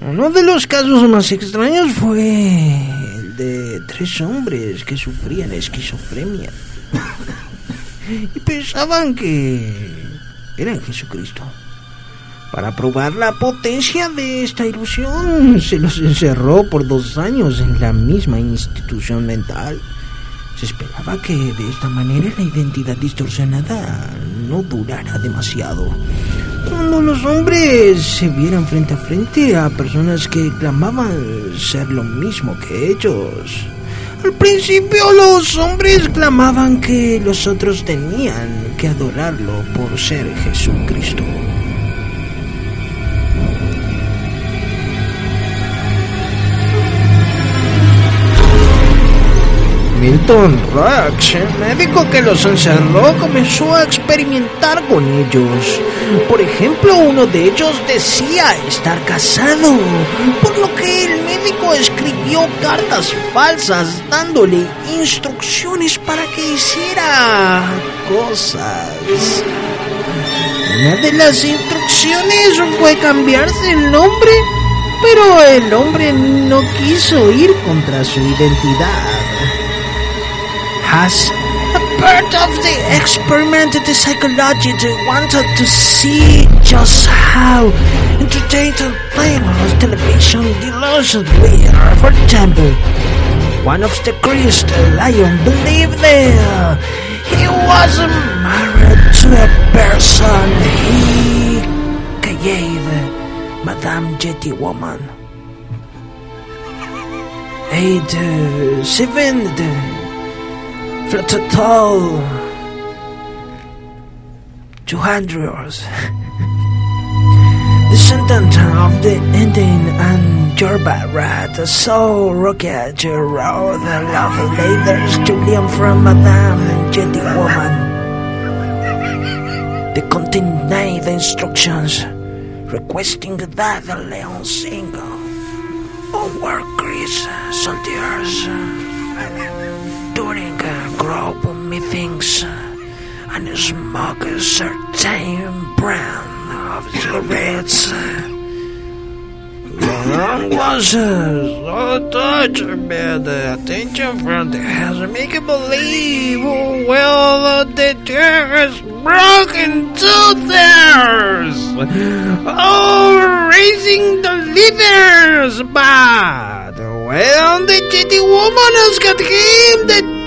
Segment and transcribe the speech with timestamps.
[0.00, 2.20] Uno de los casos más extraños fue
[3.16, 6.50] el de tres hombres que sufrían esquizofrenia
[8.34, 10.06] y pensaban que
[10.56, 11.42] eran Jesucristo.
[12.52, 17.92] Para probar la potencia de esta ilusión, se los encerró por dos años en la
[17.92, 19.78] misma institución mental.
[20.56, 24.10] Se esperaba que de esta manera la identidad distorsionada
[24.48, 25.94] no durara demasiado.
[26.68, 31.16] Cuando los hombres se vieran frente a frente a personas que clamaban
[31.56, 33.66] ser lo mismo que ellos.
[34.24, 41.22] Al principio los hombres clamaban que los otros tenían que adorarlo por ser Jesucristo.
[50.10, 55.80] Milton Rax, el médico que los encerró, comenzó a experimentar con ellos.
[56.26, 59.78] Por ejemplo, uno de ellos decía estar casado,
[60.40, 64.66] por lo que el médico escribió cartas falsas dándole
[64.98, 67.64] instrucciones para que hiciera
[68.08, 69.44] cosas.
[70.80, 74.30] Una de las instrucciones fue cambiarse el nombre,
[75.02, 79.07] pero el hombre no quiso ir contra su identidad.
[81.00, 83.94] As a part of the experiment, in the
[84.82, 87.70] They wanted to see just how
[88.18, 91.94] entertained and famous television delusions were.
[92.02, 92.72] For example,
[93.62, 94.66] one of the Christ
[94.98, 96.74] lion believed there.
[97.30, 100.48] he wasn't married to a person
[100.82, 101.62] he
[102.42, 102.86] gave
[103.64, 104.98] Madame Yeti Woman.
[107.70, 109.46] Eight, uh, seven,
[111.08, 112.20] Flatotol.
[114.84, 115.72] Two hundred.
[117.90, 125.32] the sentence of the Indian and Jorba rat so rocket wrote the love letters to
[125.32, 127.72] Liam from Madame Yeti Woman.
[129.94, 132.04] They contained the instructions
[132.70, 139.97] requesting that the Leon sing on workers, soldiers during a group
[142.18, 147.92] and smoke a certain brown of cigarettes.
[149.78, 157.94] Leon was uh, so touched by the attention from the house, making believe well the
[158.04, 161.56] doors broke into theirs.
[162.50, 166.74] Oh, raising the leaders, but
[167.06, 170.18] well, the jitty woman has got him to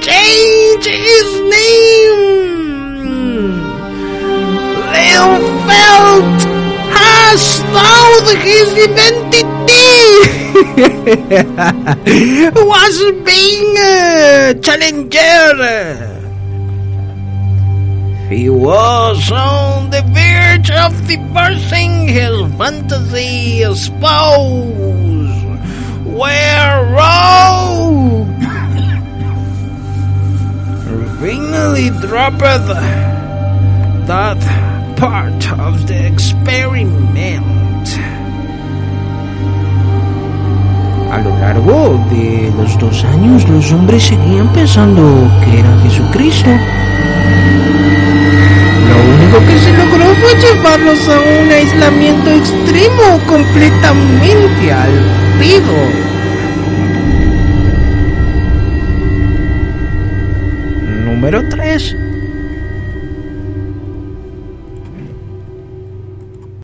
[0.80, 2.22] change his name.
[4.94, 6.42] Leon felt
[6.94, 7.42] as
[7.76, 9.52] though his identity
[12.72, 12.96] was
[13.26, 15.12] being uh, challenged.
[18.30, 25.42] He was on the verge of divorcing his fantasy spouse.
[26.06, 27.91] Where rogue
[31.22, 32.40] finally dropped
[34.09, 34.42] that
[34.98, 37.88] part of the experiment.
[41.12, 45.04] A lo largo de los dos años, los hombres seguían pensando
[45.44, 46.50] que era Jesucristo.
[48.90, 54.94] Lo único que se logró fue llevarlos a un aislamiento extremo completamente al
[55.40, 56.10] pido.
[61.80, 62.10] 3.